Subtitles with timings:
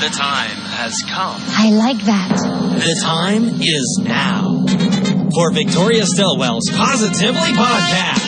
[0.00, 1.42] The time has come.
[1.44, 2.28] I like that.
[2.78, 4.64] The time is now
[5.34, 8.27] for Victoria Stilwell's Positively Podcast.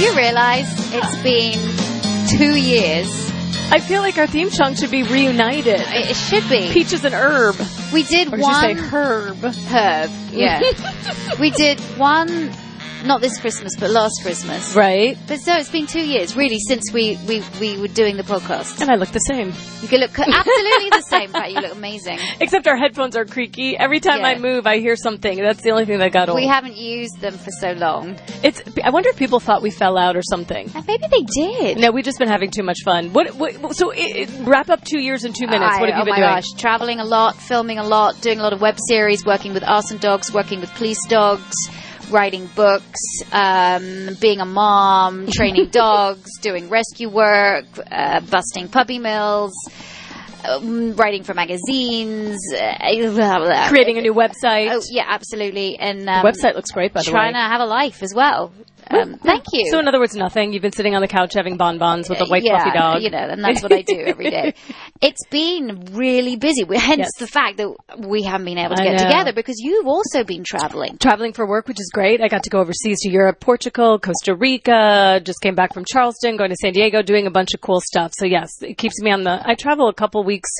[0.00, 1.58] You realize it's been
[2.38, 3.06] two years.
[3.70, 5.78] I feel like our theme song should be reunited.
[5.78, 6.72] It should be.
[6.72, 7.54] Peaches and herb.
[7.92, 9.36] We did Or one herb?
[9.44, 10.10] herb.
[10.32, 10.62] Yeah.
[11.38, 12.50] we did one,
[13.04, 14.74] not this Christmas, but last Christmas.
[14.74, 15.16] Right.
[15.26, 18.80] But so it's been two years, really, since we, we, we were doing the podcast.
[18.80, 19.52] And I look the same.
[19.90, 22.18] You look absolutely the same, but you look amazing.
[22.40, 23.76] Except our headphones are creaky.
[23.76, 24.28] Every time Yeah.
[24.28, 25.38] I move, I hear something.
[25.38, 26.36] That's the only thing that got old.
[26.36, 28.18] We haven't used them for so long.
[28.42, 28.62] it's.
[28.84, 30.70] I wonder if people thought we fell out or something.
[30.74, 31.78] And maybe they did.
[31.78, 33.12] No, we've just been having too much fun.
[33.12, 33.34] What?
[33.36, 35.76] what so, it, it- wrap up two years in two minutes.
[35.76, 36.28] I- what have you oh been my doing?
[36.34, 39.64] gosh, traveling a lot, filming a lot, doing a lot of web series, working with
[39.64, 41.54] arson dogs, working with police dogs,
[42.10, 43.00] writing books,
[43.32, 49.52] um, being a mom, training dogs, doing rescue work, uh, busting puppy mills.
[50.42, 53.68] Um, writing for magazines, uh, blah, blah.
[53.68, 54.70] Creating a new website.
[54.72, 57.12] Oh yeah, absolutely, and um, the website looks great, by the way.
[57.12, 58.50] trying to have a life as well.
[58.90, 59.70] Um, thank you.
[59.70, 60.52] So, in other words, nothing.
[60.52, 63.02] You've been sitting on the couch having bonbons with a white yeah, fluffy dog.
[63.02, 64.54] You know, and that's what I do every day.
[65.02, 66.64] It's been really busy.
[66.64, 67.10] We- Hence Yes.
[67.18, 67.74] the fact that
[68.06, 69.04] we haven't been able to I get know.
[69.08, 70.98] together because you've also been traveling.
[70.98, 72.20] traveling for work, which is great.
[72.20, 76.36] I got to go overseas to Europe, Portugal, Costa Rica, just came back from Charleston,
[76.36, 78.12] going to San Diego, doing a bunch of cool stuff.
[78.14, 80.50] So yes, it keeps me on the, I travel a couple weeks,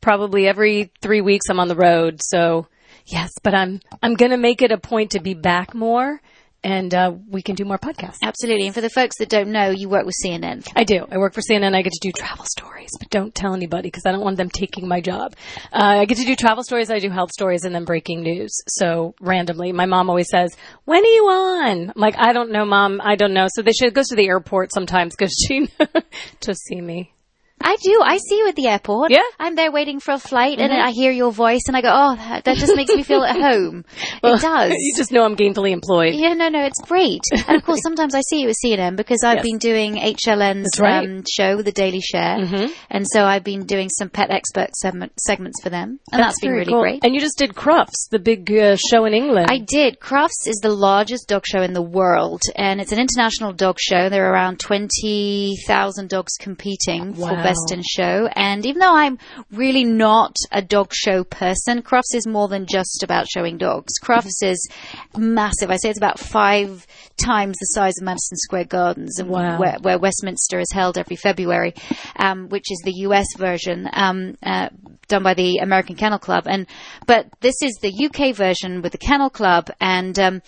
[0.00, 2.20] probably every three weeks I'm on the road.
[2.22, 2.68] So
[3.06, 6.20] yes, but I'm, I'm going to make it a point to be back more
[6.62, 8.18] and, uh, we can do more podcasts.
[8.22, 8.66] Absolutely.
[8.66, 10.66] And for the folks that don't know, you work with CNN.
[10.74, 11.06] I do.
[11.10, 11.74] I work for CNN.
[11.74, 14.50] I get to do travel stories, but don't tell anybody because I don't want them
[14.50, 15.34] taking my job.
[15.72, 16.90] Uh, I get to do travel stories.
[16.90, 18.52] I do health stories and then breaking news.
[18.68, 22.64] So randomly, my mom always says, "When are you on?" I'm like, "I don't know,
[22.64, 23.00] mom.
[23.02, 25.68] I don't know." So they should goes to the airport sometimes because she
[26.40, 27.12] to see me.
[27.60, 28.00] I do.
[28.04, 29.10] I see you at the airport.
[29.10, 29.18] Yeah?
[29.18, 29.42] Mm-hmm.
[29.42, 32.16] I'm there waiting for a flight and I hear your voice and I go, oh,
[32.16, 33.84] that, that just makes me feel at home.
[34.22, 34.72] it does.
[34.78, 36.14] You just know I'm gainfully employed.
[36.14, 37.20] Yeah, no, no, it's great.
[37.48, 39.44] And of course, sometimes I see you at CNN because I've Yes.
[39.44, 41.06] been doing HLN's right.
[41.08, 42.38] um, show, The Daily Share.
[42.38, 42.70] Mhm.
[42.90, 45.98] And so I've been doing some pet expert segment, segments for them.
[46.12, 46.80] And that's been really cool.
[46.82, 47.04] great.
[47.04, 49.48] And you just did Crufts, the big uh, show in England.
[49.50, 49.98] I did.
[50.00, 54.08] Crufts is the largest dog show in the world, and it's an international dog show.
[54.08, 57.42] There are around 20,000 dogs competing Wow.
[57.42, 58.28] Best in Show.
[58.34, 59.18] And even though I'm
[59.52, 63.92] really not a dog show person, Crufts is more than just about showing dogs.
[64.02, 64.68] Crufts is
[65.16, 65.70] massive.
[65.70, 66.86] I say it's about five
[67.16, 69.58] times the size of Madison Square Gardens, and Wow.
[69.58, 71.74] where, where Westminster is held every February,
[72.16, 73.88] um, which is the US version.
[73.92, 74.68] Um, uh,
[75.08, 76.66] done by the American Kennel Club, and
[77.06, 80.42] but this is the UK version with the Kennel Club, and um,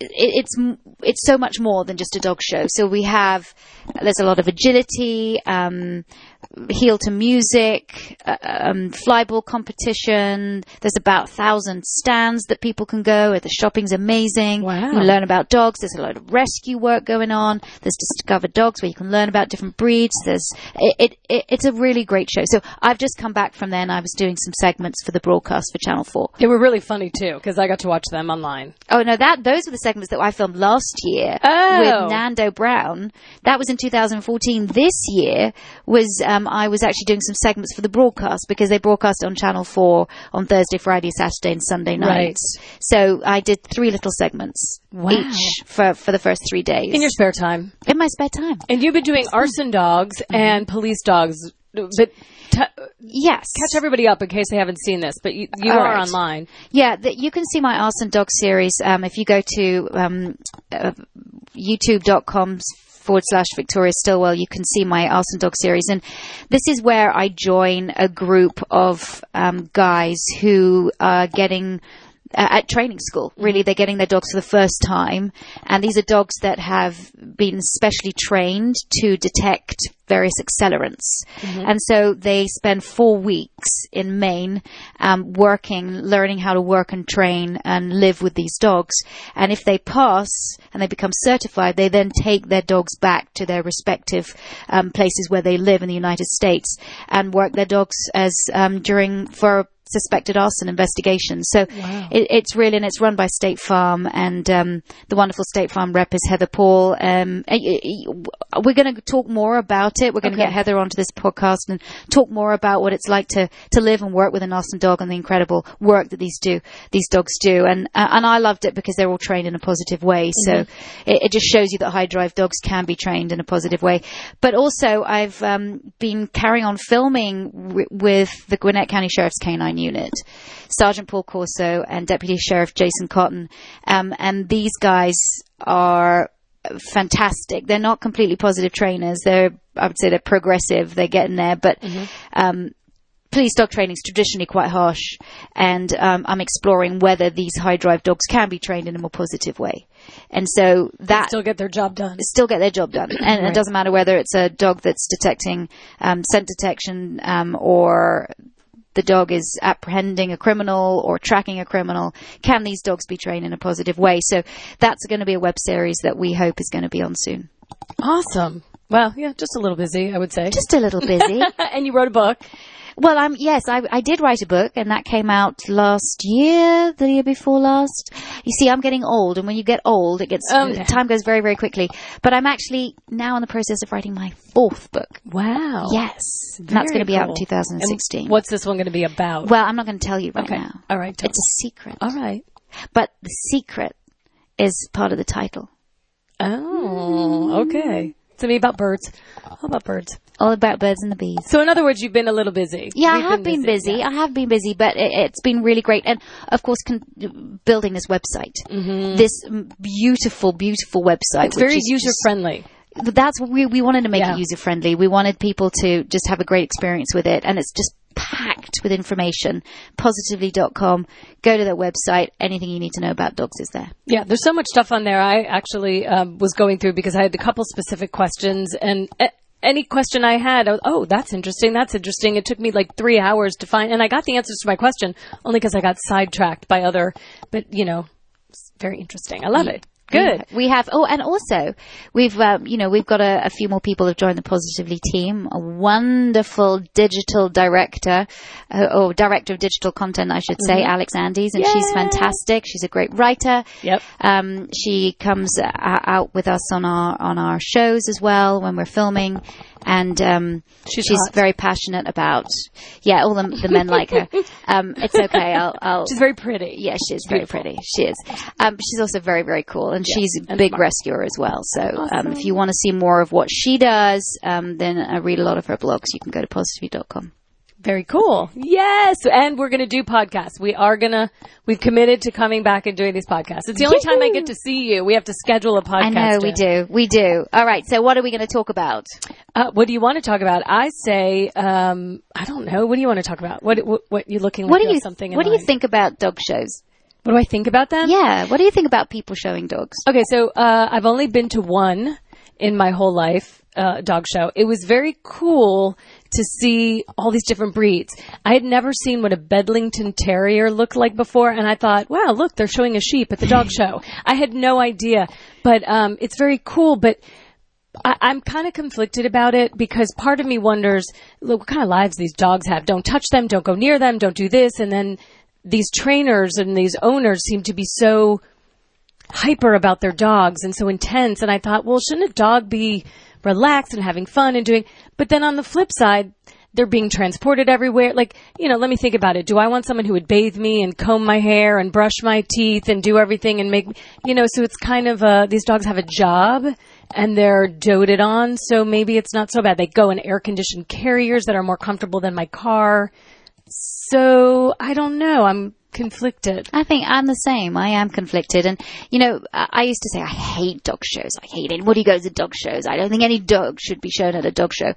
[0.00, 0.54] it, it's
[1.02, 2.64] it's so much more than just a dog show.
[2.68, 3.54] So we have
[4.02, 6.04] there's a lot of agility, um,
[6.70, 10.62] heel to music, uh, um, flyball competition.
[10.80, 13.38] There's about a thousand stands that people can go.
[13.38, 14.62] The shopping's amazing.
[14.62, 14.92] Wow.
[14.92, 15.80] You learn about dogs.
[15.80, 17.60] There's a lot of rescue work going on.
[17.82, 20.14] There's discover dogs where you can learn about different breeds.
[20.24, 22.42] There's it, it, it it's a really great show.
[22.46, 25.20] So I've just come back from there and I was doing some segments for the
[25.20, 26.30] broadcast for Channel Four.
[26.38, 28.74] they were really funny too because I got to watch them online.
[28.90, 31.78] Oh no, that those were the segments that I filmed last year Oh.
[32.02, 33.12] with Nando Brown.
[33.44, 34.66] That was in 2014.
[34.66, 35.52] This year
[35.86, 39.34] was um, I was actually doing some segments for the broadcast because they broadcast on
[39.34, 42.56] Channel Four on Thursday, Friday, Saturday, and Sunday nights.
[42.58, 42.78] Right.
[42.80, 45.10] So I did three little segments Wow.
[45.10, 47.72] each for for the first three days In your spare time.
[47.86, 48.58] in my spare time.
[48.68, 50.34] And you've been doing arson dogs Mm-hmm.
[50.34, 51.36] and police dogs,
[51.72, 52.10] but
[52.50, 52.60] t-
[52.98, 55.14] Yes, catch everybody up in case they haven't seen this.
[55.22, 56.06] But you, you are right.
[56.06, 56.48] online.
[56.70, 60.36] Yeah, the, you can see my Arson Dog series um, if you go to um,
[60.72, 60.92] uh,
[61.56, 62.58] youtube.com
[63.06, 64.34] forward slash Victoria Stilwell.
[64.34, 65.86] You can see my Arson Dog series.
[65.88, 66.02] And
[66.50, 71.80] this is where I join a group of um, guys who are getting
[72.36, 73.32] uh, at training school.
[73.36, 75.32] Really, they're getting their dogs for the first time,
[75.64, 79.76] and these are dogs that have been specially trained to detect
[80.08, 81.24] various accelerants.
[81.42, 84.62] And so they spend four weeks in Maine
[85.00, 88.94] um, working, learning how to work and train and live with these dogs.
[89.34, 90.28] And if they pass
[90.72, 94.34] and they become certified, they then take their dogs back to their respective
[94.68, 96.76] um, places where they live in the United States
[97.08, 101.42] and work their dogs as um, during for suspected arson investigation.
[101.44, 101.66] So
[102.10, 105.92] it, it's really, and it's run by State Farm, and um, the wonderful State Farm
[105.92, 106.96] rep is Heather Paul.
[107.00, 110.14] Um, we're going to talk more about it.
[110.14, 111.80] We're going to get Heather onto this podcast and
[112.10, 115.00] talk more about what it's like to, to live and work with an arson dog
[115.00, 116.60] and the incredible work that these do
[116.90, 117.64] these dogs do.
[117.64, 120.32] And uh, and I loved it because they're all trained in a positive way.
[120.44, 120.52] So
[121.06, 123.82] it, it just shows you that high drive dogs can be trained in a positive
[123.82, 124.02] way.
[124.40, 129.75] But also, I've um, been carrying on filming w- with the Gwinnett County Sheriff's Canine
[129.78, 130.12] Unit,
[130.68, 133.48] Sergeant Paul Corso and Deputy Sheriff Jason Cotton,
[133.86, 135.14] um, and these guys
[135.60, 136.30] are
[136.92, 137.66] fantastic.
[137.66, 139.18] They're not completely positive trainers.
[139.24, 140.94] They're, I would say, they're progressive.
[140.94, 141.78] They're getting there, but.
[142.32, 142.72] Um,
[143.32, 145.18] police dog training is traditionally quite harsh,
[145.54, 149.10] and um, I'm exploring whether these high drive dogs can be trained in a more
[149.10, 149.86] positive way.
[150.30, 152.16] And so that Still get their job done.
[152.20, 153.10] still get their job done.
[153.20, 155.68] And it doesn't matter whether it's a dog that's detecting
[156.00, 158.28] um, scent detection um, or
[158.96, 162.14] the dog is apprehending a criminal or tracking a criminal.
[162.42, 164.18] Can these dogs be trained in a positive way?
[164.20, 164.42] So
[164.80, 167.14] that's going to be a web series that we hope is going to be on
[167.16, 167.48] soon.
[168.02, 168.64] Awesome.
[168.88, 170.50] Well, yeah, just a little busy, I would say.
[170.50, 171.42] Just a little busy.
[171.58, 172.38] and you wrote a book.
[172.96, 176.94] Well, I'm yes, I, I did write a book, and that came out last year,
[176.96, 178.10] the year before last.
[178.44, 180.82] You see, I'm getting old, and when you get old, it gets Okay.
[180.84, 181.90] time goes very, very quickly.
[182.22, 185.20] But I'm actually now in the process of writing my fourth book.
[185.26, 185.88] Wow.
[185.92, 186.22] Yes,
[186.58, 188.20] that's going to be out in 2016.
[188.22, 189.50] And what's this one going to be about?
[189.50, 190.56] well, I'm not going to tell you right okay.
[190.56, 190.80] now.
[190.88, 191.14] All right.
[191.22, 191.98] It's a secret.
[192.00, 192.44] All right.
[192.94, 193.94] but the secret
[194.58, 195.68] is part of the title.
[196.40, 198.14] Oh, okay.
[198.38, 199.10] To me about birds.
[199.42, 200.18] How about birds?
[200.38, 201.38] All about birds and the bees.
[201.46, 202.90] So in other words, you've been a little busy.
[202.94, 203.92] Yeah, We've I have been busy.
[203.94, 204.08] yeah.
[204.08, 206.02] I have been busy, but it, it's been really great.
[206.06, 208.52] And of course, con- building this website,
[209.16, 211.18] this mm, beautiful, beautiful website.
[211.36, 211.46] Mm-hmm.
[211.46, 212.64] It's very user friendly.
[213.02, 214.34] That's what we we wanted to make Yeah.
[214.34, 214.94] it user friendly.
[214.94, 218.80] We wanted people to just have a great experience with it, and it's just packed
[218.82, 219.62] with information.
[220.20, 221.06] Positively.com.
[221.42, 222.28] Go to their website.
[222.40, 223.90] Anything you need to know about dogs is there.
[224.06, 225.20] Yeah, there's so much stuff on there.
[225.20, 229.30] I actually um, was going through because I had a couple specific questions, and a-
[229.66, 232.36] any question I had, I was, oh, that's interesting, that's interesting.
[232.36, 234.76] It took me like three hours to find, and I got the answers to my
[234.76, 235.14] question
[235.44, 237.12] only because I got sidetracked by other,
[237.50, 238.06] but you know,
[238.48, 239.44] it's very interesting.
[239.44, 239.86] I love it.
[240.08, 240.44] Good.
[240.54, 240.88] We have.
[240.92, 241.74] Oh, and also
[242.12, 245.00] we've um, you know we've got a, a few more people have joined the Positively
[245.12, 245.48] team.
[245.50, 248.26] A wonderful digital director,
[248.70, 252.64] uh, or director of digital content, I should say, Alex Andes, and she's fantastic.
[252.66, 253.64] She's a great writer.
[253.82, 254.02] Yep.
[254.20, 258.76] Um, she comes uh, out with us on our on our shows as well when
[258.76, 259.40] we're filming,
[259.84, 260.62] and um,
[260.92, 262.46] She's she's very passionate about.
[263.02, 264.28] Yeah, all the, the men like her.
[264.68, 265.54] Um, it's okay.
[265.54, 265.74] I'll.
[265.80, 266.74] I'll She's very pretty.
[266.78, 267.78] yeah, she's very pretty.
[267.84, 268.16] She is.
[268.58, 271.60] Um, she's also very, very cool, and she's a and big rescuer as well.
[271.62, 275.18] So, um, if you want to see more of what she does, um, then I
[275.18, 276.06] read a lot of her blogs.
[276.12, 277.32] You can go to positively.com.
[277.86, 278.50] Very cool.
[278.54, 279.18] Yes.
[279.30, 280.58] And we're going to do podcasts.
[280.58, 281.30] We are going to,
[281.66, 283.68] we've committed to coming back and doing these podcasts.
[283.68, 285.04] It's the only time I get to see you.
[285.04, 286.16] We have to schedule a podcast.
[286.16, 287.46] I know we do, we do.
[287.52, 287.84] All right.
[287.86, 289.06] So, what are we going to talk about?
[289.54, 290.62] Uh, what do you want to talk about?
[290.66, 292.86] I say, um, I don't know.
[292.86, 293.62] What do you want to talk about?
[293.62, 296.18] What, what, what you looking like What do you something What do you think about
[296.18, 296.82] dog shows?
[297.26, 298.08] What do I think about them?
[298.08, 298.46] Yeah.
[298.46, 299.96] What do you think about people showing dogs?
[300.08, 302.16] Okay, so uh, I've only been to one
[302.56, 304.52] in my whole life, uh, dog show.
[304.54, 305.98] It was very cool
[306.30, 308.14] to see all these different breeds.
[308.44, 312.30] I had never seen what a Bedlington Terrier looked like before, and I thought, wow,
[312.32, 314.02] look, they're showing a sheep at the dog show.
[314.24, 315.26] I had no idea,
[315.64, 316.94] but um, it's very cool.
[316.94, 317.18] But
[318.04, 321.06] I, I'm kind of conflicted about it because part of me wonders,
[321.40, 322.86] look, what kind of lives these dogs have?
[322.86, 325.18] Don't touch them, don't go near them, don't do this, and then
[325.66, 328.40] these trainers and these owners seem to be so
[329.30, 331.42] hyper about their dogs and so intense.
[331.42, 333.04] And I thought, well, shouldn't a dog be
[333.44, 334.84] relaxed and having fun and doing,
[335.16, 336.32] but then on the flip side,
[336.74, 338.12] they're being transported everywhere.
[338.12, 339.46] Like, you know, let me think about it.
[339.46, 342.44] Do I want someone who would bathe me and comb my hair and brush my
[342.50, 343.86] teeth and do everything and make,
[344.26, 346.66] you know, so it's kind of, uh, these dogs have a job
[347.14, 348.58] and they're doted on.
[348.58, 349.78] So maybe it's not so bad.
[349.78, 353.10] They go in air conditioned carriers that are more comfortable than my car.
[353.68, 355.42] So I don't know.
[355.42, 356.68] I'm conflicted.
[356.74, 357.76] I think I'm the same.
[357.76, 358.66] I am conflicted.
[358.66, 358.78] And,
[359.10, 361.30] you know, I, I used to say, I hate dog shows.
[361.42, 362.86] I hate anybody who goes to dog shows.
[362.86, 364.92] I don't think any dog should be shown at a dog show.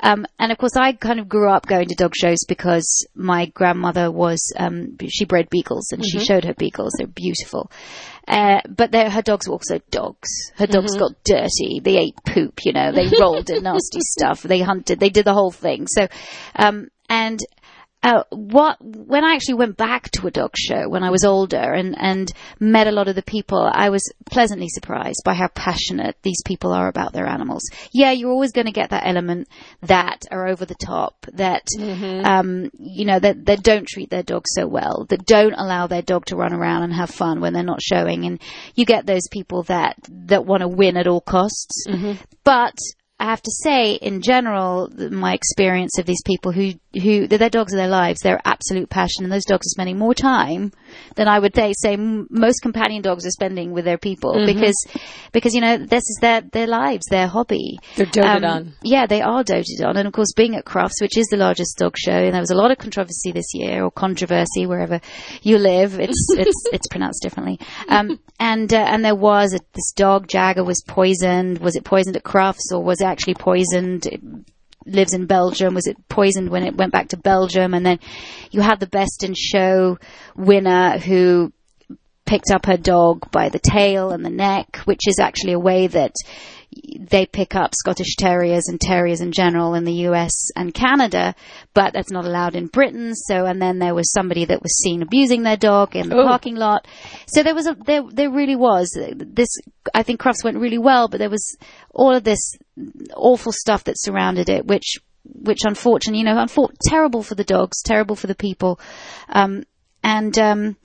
[0.00, 3.46] Um, and of course, I kind of grew up going to dog shows because my
[3.46, 6.92] grandmother was, um, she bred beagles and she showed her beagles.
[6.98, 7.70] They're beautiful.
[8.28, 10.28] Uh, but they're- her dogs were also dogs.
[10.56, 11.80] Her dogs got dirty.
[11.82, 14.42] They ate poop, you know, they rolled in nasty stuff.
[14.42, 15.00] They hunted.
[15.00, 15.86] They did the whole thing.
[15.88, 16.08] So,
[16.54, 17.40] um, and,
[18.02, 21.72] uh, what when I actually went back to a dog show when I was older
[21.72, 26.16] and and met a lot of the people, I was pleasantly surprised by how passionate
[26.22, 27.62] these people are about their animals.
[27.92, 29.48] Yeah, you're always going to get that element
[29.82, 31.66] that are over the top, that
[32.24, 36.02] um, you know that that don't treat their dog so well, that don't allow their
[36.02, 38.40] dog to run around and have fun when they're not showing, and
[38.74, 41.84] you get those people that that want to win at all costs.
[42.42, 42.76] But
[43.20, 47.50] I have to say, in general, my experience of these people who, who, they're their
[47.50, 50.72] dogs are their lives, their absolute passion, and those dogs are spending more time
[51.16, 54.46] than I would say, say m- most companion dogs are spending with their people Mm-hmm.
[54.58, 54.76] because,
[55.32, 57.78] because, you know, this is their, their lives, their hobby.
[57.96, 58.72] They're doted on.
[58.82, 59.96] Yeah, they are doted on.
[59.96, 62.50] And of course, being at Crufts, which is the largest dog show, and there was
[62.50, 65.00] a lot of controversy this year, or controversy wherever
[65.42, 65.98] you live.
[66.00, 67.58] It's it's it's pronounced differently.
[67.88, 71.58] Um, and uh, and there was a, this dog Jagger was poisoned.
[71.58, 74.06] Was it poisoned at Crufts, or was it actually poisoned?
[74.06, 74.20] It
[74.86, 75.74] lives in Belgium.
[75.74, 77.74] Was it poisoned when it went back to Belgium?
[77.74, 77.98] And then
[78.50, 79.98] you had the best in show
[80.36, 81.52] winner who
[82.26, 85.86] picked up her dog by the tail and the neck, which is actually a way
[85.86, 86.14] that
[87.00, 91.34] they pick up Scottish Terriers and Terriers in general in the US and Canada,
[91.74, 93.14] but that's not allowed in Britain.
[93.14, 96.26] So, and then there was somebody that was seen abusing their dog in the Oh.
[96.26, 96.86] parking lot.
[97.26, 99.48] So there was a, there, there really was this,
[99.94, 101.56] I think Crufts went really well, but there was
[101.94, 102.56] all of this
[103.14, 107.82] awful stuff that surrounded it, which, which unfortunately, you know, unfor- terrible for the dogs,
[107.82, 108.80] terrible for the people.
[109.28, 109.64] Um,
[110.02, 110.76] and, um,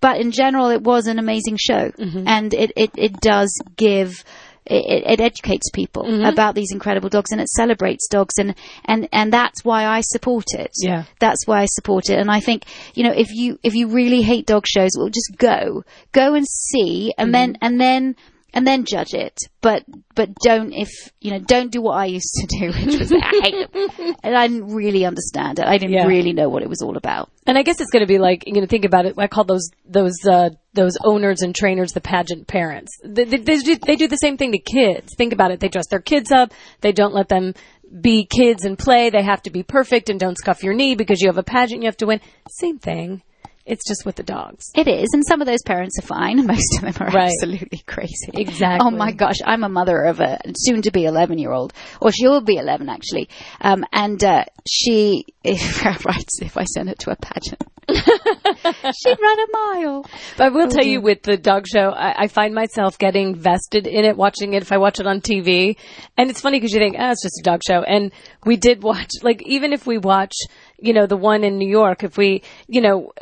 [0.00, 1.90] but in general, it was an amazing show,
[2.26, 4.24] and it, it, it does give.
[4.66, 6.24] It, it educates people mm-hmm.
[6.24, 10.46] about these incredible dogs and it celebrates dogs and, and, and that's why I support
[10.52, 10.70] it.
[10.76, 11.04] Yeah.
[11.18, 12.18] That's why I support it.
[12.18, 12.64] And I think,
[12.94, 16.46] you know, if you, if you really hate dog shows, well, just go, go and
[16.46, 17.32] see and mm-hmm.
[17.32, 18.16] then, and then,
[18.52, 19.38] and then judge it.
[19.60, 20.88] But, but don't if,
[21.20, 23.66] you know, don't do what I used to do, which was I.
[24.22, 25.66] And I didn't really understand it.
[25.66, 26.06] I didn't Yeah.
[26.06, 27.30] really know what it was all about.
[27.46, 29.14] And I guess it's going to be like you know think about it.
[29.18, 32.98] I call those those uh, those owners and trainers the pageant parents.
[33.02, 35.14] They, they, they, do, they do the same thing to kids.
[35.16, 35.58] Think about it.
[35.60, 36.52] They dress their kids up.
[36.80, 37.54] They don't let them
[38.00, 39.10] be kids and play.
[39.10, 41.82] They have to be perfect and don't scuff your knee because you have a pageant
[41.82, 42.20] you have to win.
[42.48, 43.22] Same thing.
[43.70, 44.64] It's just with the dogs.
[44.74, 46.44] It is, and some of those parents are fine.
[46.46, 47.30] Most of them are Right.
[47.32, 48.30] absolutely crazy.
[48.34, 48.86] Exactly.
[48.86, 53.28] Oh my gosh, I'm a mother of a soon-to-be 11-year-old, or she'll be 11 actually,
[53.60, 59.38] um, and uh, she if, writes if I send her to a pageant, she'd run
[59.40, 60.06] a mile.
[60.36, 63.86] But I will tell you, with the dog show, I, I find myself getting vested
[63.86, 65.76] in it, watching it if I watch it on TV.
[66.16, 67.82] And it's funny because you think, oh, it's just a dog show.
[67.82, 68.12] And
[68.44, 70.34] we did watch, like, even if we watch,
[70.80, 73.12] you know, the one in New York, if we, you know,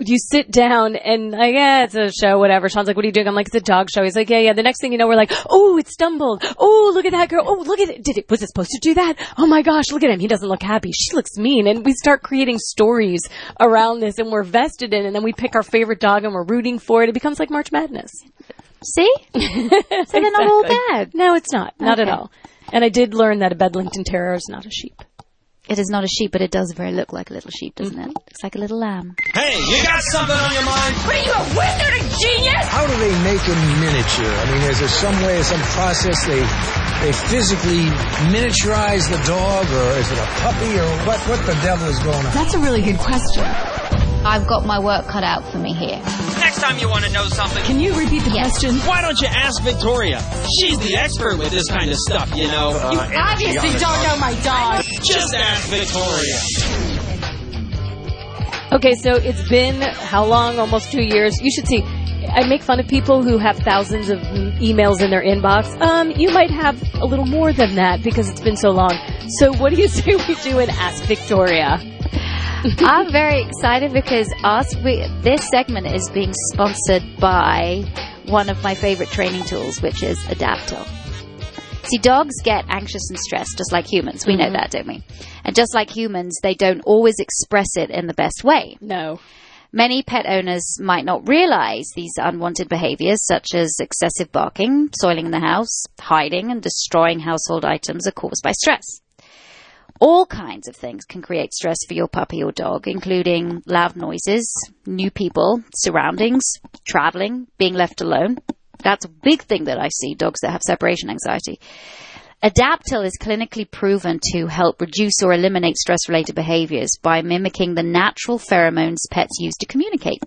[0.00, 2.68] you sit down and like, yeah, it's a show, whatever.
[2.68, 3.28] Sean's like, what are you doing?
[3.28, 4.02] I'm like, it's a dog show.
[4.02, 4.52] He's like, yeah, yeah.
[4.52, 6.42] The next thing you know, we're like, oh, it stumbled.
[6.58, 7.44] Oh, look at that girl.
[7.46, 8.02] Oh, look at it.
[8.02, 9.16] Did it, was it supposed to do that?
[9.36, 10.20] Oh my gosh, look at him.
[10.20, 10.90] He doesn't look happy.
[10.92, 11.66] She looks mean.
[11.66, 13.22] And we start creating stories
[13.60, 15.06] around this and we're vested in it.
[15.06, 17.08] And then we pick our favorite dog and we're rooting for it.
[17.08, 18.10] It becomes like March Madness.
[18.82, 21.14] See, so they're not all bad.
[21.14, 21.74] No, it's not.
[21.78, 22.32] Not at all.
[22.72, 25.02] And I did learn that a Bedlington Terrier is not a sheep.
[25.70, 27.94] It is not a sheep, but it does very look like a little sheep, doesn't
[27.94, 28.02] it?
[28.02, 28.26] Mm-hmm.
[28.26, 29.14] Looks like a little lamb.
[29.32, 30.94] Hey, you got something on your mind?
[31.06, 32.66] What are you, a wizard, a genius?
[32.66, 34.34] How do they make them miniature?
[34.34, 36.42] I mean, is there some way, or some process they
[37.06, 37.86] they physically
[38.34, 41.20] miniaturize the dog, or is it a puppy, or what?
[41.30, 42.34] What the devil is going on?
[42.34, 43.46] That's a really good question.
[44.24, 45.96] I've got my work cut out for me here.
[46.40, 48.52] Next time you want to know something, Can you repeat the Yes.
[48.58, 48.76] question?
[48.80, 50.20] why don't you ask Victoria?
[50.60, 52.70] She's the expert with this kind of stuff, you know.
[52.92, 54.84] You obviously don't know my dog.
[55.02, 56.38] Just ask Victoria.
[58.72, 60.58] Okay, so it's been how long?
[60.58, 61.40] Almost two years.
[61.40, 61.82] You should see.
[62.28, 64.18] I make fun of people who have thousands of
[64.60, 65.80] emails in their inbox.
[65.80, 68.92] Um, you might have a little more than that because it's been so long.
[69.38, 71.80] So what do you say we do and ask Victoria?
[72.62, 77.84] I'm very excited because us, we, this segment is being sponsored by
[78.26, 80.86] one of my favorite training tools, which is Adaptil.
[81.86, 84.26] See, dogs get anxious and stressed just like humans.
[84.26, 84.52] We know mm-hmm.
[84.52, 85.02] that, don't we?
[85.42, 88.76] And just like humans, they don't always express it in the best way.
[88.82, 89.20] No.
[89.72, 95.40] Many pet owners might not realize these unwanted behaviors, such as excessive barking, soiling the
[95.40, 99.00] house, hiding, and destroying household items, are caused by stress.
[100.00, 104.50] All kinds of things can create stress for your puppy or dog, including loud noises,
[104.86, 106.42] new people, surroundings,
[106.86, 108.38] traveling, being left alone.
[108.82, 111.60] That's a big thing that I see dogs that have separation anxiety.
[112.42, 117.82] Adaptil is clinically proven to help reduce or eliminate stress related behaviors by mimicking the
[117.82, 120.22] natural pheromones pets use to communicate.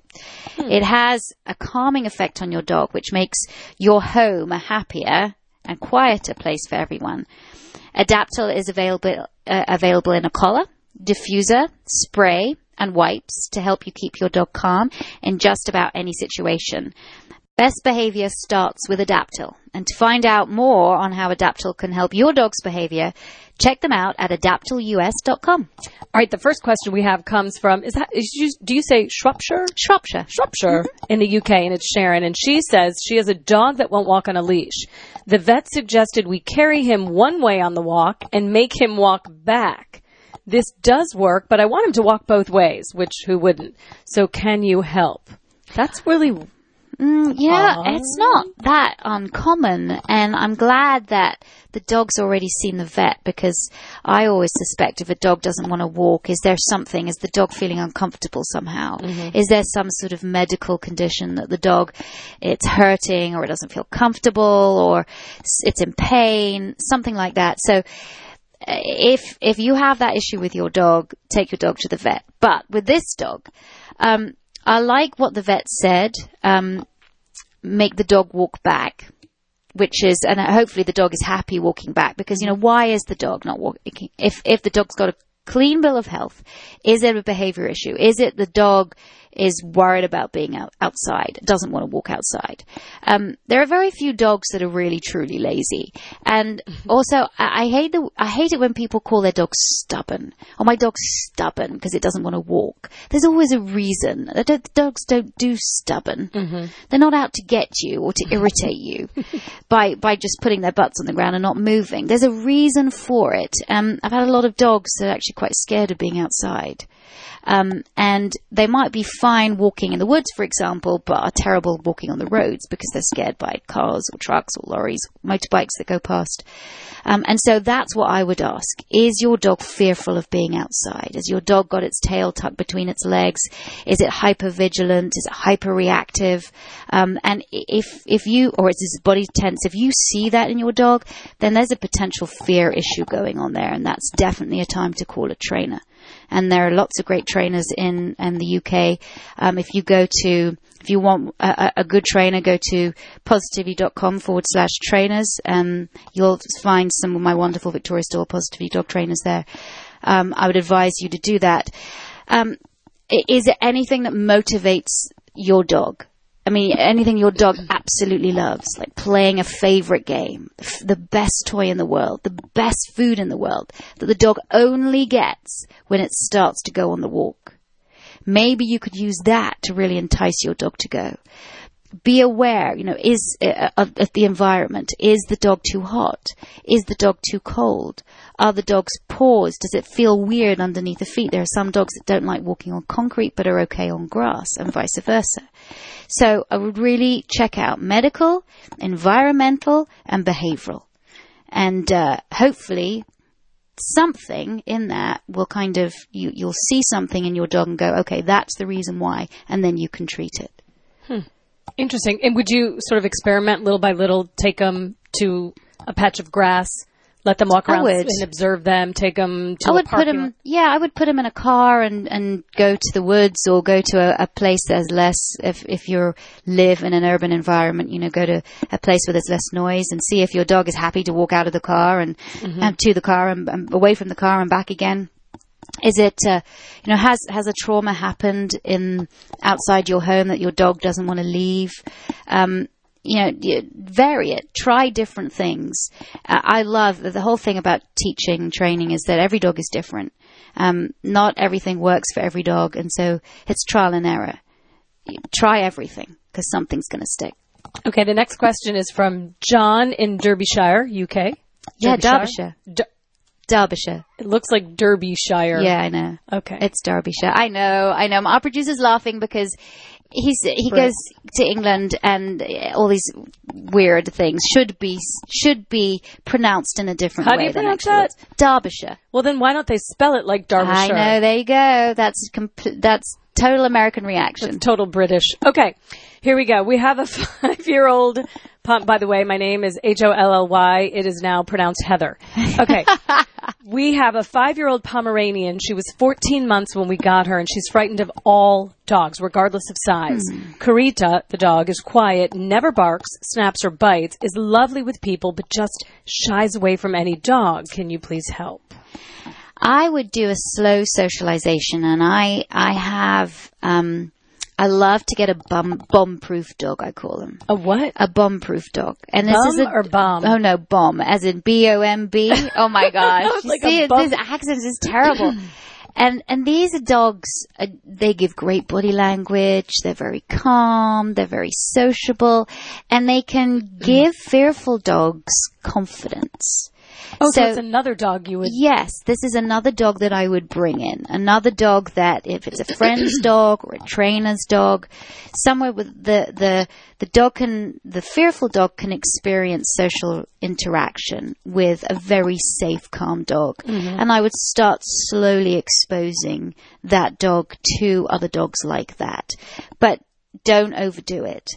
[0.56, 0.70] Hmm.
[0.70, 3.40] It has a calming effect on your dog, which makes
[3.80, 5.34] your home a happier
[5.66, 7.26] and quieter place for everyone.
[7.96, 10.66] Adaptil is available uh, available in a collar,
[11.02, 14.90] diffuser, spray, and wipes to help you keep your dog calm
[15.22, 16.94] in just about any situation.
[17.56, 19.54] Best behavior starts with Adaptil.
[19.76, 23.14] And to find out more on how Adaptil can help your dog's behavior,
[23.60, 25.70] check them out at adaptilus.com.
[25.78, 28.82] All right, the first question we have comes from is that is you, do you
[28.82, 29.68] say Shropshire?
[29.76, 30.26] Shropshire.
[30.30, 31.14] Shropshire mm-hmm.
[31.14, 34.08] in the UK, and it's Sharon, and she says she has a dog that won't
[34.08, 34.88] walk on a leash.
[35.28, 39.28] The vet suggested we carry him one way on the walk and make him walk
[39.30, 40.02] back.
[40.48, 43.76] This does work, but I want him to walk both ways, which who wouldn't?
[44.06, 45.30] So can you help?
[45.76, 46.36] That's really
[47.04, 51.44] Mm, yeah, it's not that uncommon, and I'm glad that
[51.74, 53.70] the dog's already seen the vet because
[54.06, 57.10] I always suspect if a dog doesn't want to walk, is there something?
[57.10, 59.00] Is the dog feeling uncomfortable somehow?
[59.34, 61.94] Is there some sort of medical condition that the dog
[62.40, 65.06] it's hurting or it doesn't feel comfortable or
[65.64, 67.58] it's in pain, something like that?
[67.60, 67.84] So
[68.66, 72.24] if if you have that issue with your dog, take your dog to the vet.
[72.40, 73.48] But with this dog,
[74.00, 76.14] um, I like what the vet said.
[76.44, 76.86] Um,
[77.64, 79.12] make the dog walk back,
[79.74, 83.04] which is, and hopefully the dog is happy walking back because you know why is
[83.04, 84.10] the dog not walking?
[84.18, 85.16] If if the dog's got a
[85.46, 86.44] clean bill of health,
[86.86, 87.96] is it a behavior issue?
[87.98, 88.96] Is it the dog
[89.36, 92.64] is worried about being out, outside, doesn't want to walk outside?
[93.04, 95.94] Um, there are very few dogs that are really truly lazy,
[96.26, 100.34] and also I, I hate the I hate it when people call their dog stubborn.
[100.60, 102.90] Oh, my dog's stubborn because it doesn't want to walk.
[103.10, 104.30] There's always a reason.
[104.34, 106.30] The do- dogs don't do stubborn.
[106.90, 109.10] They're not out to get you or to irritate you
[109.70, 112.08] by by just putting their butts on the ground and not moving.
[112.08, 113.54] There's a reason for it.
[113.70, 116.86] Um, I've had a lot of dogs that are actually quite scared of being outside.
[117.46, 121.80] Um, and they might be fine walking in the woods, for example, but are terrible
[121.86, 125.78] walking on the roads because they're scared by cars or trucks or lorries, or motorbikes
[125.78, 126.44] that go past.
[127.06, 128.84] Um, and so that's what I would ask.
[128.92, 131.12] Is your dog fearful of being outside?
[131.16, 133.40] Has your dog got its tail tucked between its legs?
[133.88, 135.14] Is it hypervigilant?
[135.16, 136.52] Is it hyperreactive?
[136.92, 140.60] Um, and if, if you, or is his body tense, if you see that in
[140.60, 141.06] your dog,
[141.40, 143.72] then there's a potential fear issue going on there.
[143.72, 145.80] And that's definitely a time to call a trainer
[146.30, 149.00] and there are lots of great trainers in, in the UK.
[149.38, 152.94] Um, if you go to, if you want a, a- good trainer, go to
[153.26, 155.40] positively.com forward slash trainers.
[155.46, 159.46] Um, you'll find some of my wonderful Victoria Store Positively dog trainers there.
[160.04, 161.70] Um, I would advise you to do that.
[162.28, 162.58] Um,
[163.10, 166.06] is there anything that motivates your dog?
[166.46, 170.50] I mean, anything your dog absolutely loves, like playing a favorite game,
[170.82, 174.38] the best toy in the world, the best food in the world, that the dog
[174.52, 177.58] only gets when it starts to go on the walk.
[178.26, 181.16] Maybe you could use that to really entice your dog to go.
[182.04, 184.94] Be aware, you know, is uh, of, of the environment.
[185.00, 186.28] Is the dog too hot?
[186.66, 188.04] Is the dog too cold?
[188.40, 189.58] Are the dog's paws?
[189.60, 191.32] Does it feel weird underneath the feet?
[191.32, 194.58] There are some dogs that don't like walking on concrete but are okay on grass,
[194.58, 195.48] and vice versa.
[196.08, 198.44] So I would really check out medical,
[198.80, 200.84] environmental, and behavioral.
[201.50, 203.06] And uh, hopefully
[203.80, 207.96] something in that will kind of, you, you'll see something in your dog and go,
[208.00, 210.52] okay, that's the reason why, and then you can treat it.
[211.78, 212.20] Interesting.
[212.22, 215.54] And would you sort of experiment little by little, take them to
[215.88, 216.70] a patch of grass,
[217.26, 220.34] let them walk around and observe them, take them to I a would put lot?
[220.44, 223.64] yeah, I would put them in a car and, and go to the woods or
[223.64, 226.14] go to a, a place that's less, if, if you
[226.46, 229.86] live in an urban environment, you know, go to a place where there's less noise
[229.92, 232.78] and see if your dog is happy to walk out of the car and, and
[232.80, 235.10] to the car and, and away from the car and back again.
[235.82, 236.42] Is it, uh,
[236.84, 239.08] you know, has has a trauma happened in
[239.42, 241.72] outside your home that your dog doesn't want to leave?
[242.28, 242.68] Um,
[243.04, 244.54] you know, vary it.
[244.54, 245.90] Try different things.
[246.26, 249.70] Uh, I love the whole thing about teaching and training is that every dog is
[249.72, 250.14] different.
[250.56, 254.40] Um, not everything works for every dog, and so it's trial and error.
[255.06, 257.34] You Try everything because something's going to stick.
[257.86, 261.38] Okay, the next question is from John in Derbyshire, UK.
[261.78, 262.00] Yeah, Derbyshire?
[262.00, 262.56] Derbyshire.
[262.74, 262.86] Der-
[263.48, 264.06] Derbyshire.
[264.20, 265.62] it looks like Derbyshire.
[265.62, 266.18] Yeah, I know.
[266.32, 266.58] Okay.
[266.62, 267.32] It's Derbyshire.
[267.34, 268.22] I know, I know.
[268.26, 269.56] Our producer's laughing because
[270.14, 270.94] he's he goes
[271.36, 273.12] to England, and uh, all these
[273.54, 275.00] weird things should be
[275.30, 277.48] should be pronounced in a different How do way.
[277.48, 278.12] you pronounce that?
[278.38, 278.98] Derbyshire.
[279.12, 280.96] Well, then why don't they spell it like Derbyshire?
[280.96, 281.20] I know.
[281.22, 281.94] There you go.
[281.96, 284.60] That's compl- that's total American reaction.
[284.60, 285.24] Total British.
[285.46, 285.76] Okay,
[286.22, 286.64] here we go.
[286.64, 288.20] We have a five-year-old.
[288.64, 290.90] Pump, by the way, my name is H O L L Y.
[290.94, 292.18] It is now pronounced Heather.
[292.58, 292.86] Okay.
[293.66, 295.60] we have a five-year-old Pomeranian.
[295.60, 299.70] She was 14 months when we got her, and she's frightened of all dogs, regardless
[299.70, 300.24] of size.
[300.60, 305.50] Karita, the dog, is quiet, never barks, snaps, or bites, is lovely with people, but
[305.50, 307.66] just shies away from any dog.
[307.70, 308.74] Can you please help?
[309.58, 314.14] I would do a slow socialization, and I I have um,
[314.58, 316.84] I love to get a bum bomb proof dog.
[316.84, 317.94] I call them A what?
[317.96, 318.98] a bomb proof dog.
[319.10, 320.26] And this Bum is a or bomb?
[320.26, 322.34] Oh no, bomb, as in B O M B.
[322.56, 325.34] Oh my gosh, Like see, this accent is terrible.
[325.96, 327.46] And and these are dogs.
[327.58, 329.70] Uh, they give great body language.
[329.84, 331.14] They're very calm.
[331.14, 332.48] They're very sociable,
[332.90, 336.72] and they can give fearful dogs confidence.
[337.22, 338.50] Oh, so, So- it's another dog you would.
[338.52, 341.06] Yes, this is another dog that I would bring in.
[341.10, 344.88] Another dog that, if it's a friend's dog or a trainer's dog,
[345.36, 346.68] somewhere with the, the,
[347.00, 353.24] the dog can, the fearful dog can experience social interaction with a very safe, calm
[353.24, 353.56] dog.
[353.66, 359.30] And I would start slowly exposing that dog to other dogs like that.
[359.80, 360.00] But
[360.44, 361.48] don't overdo it.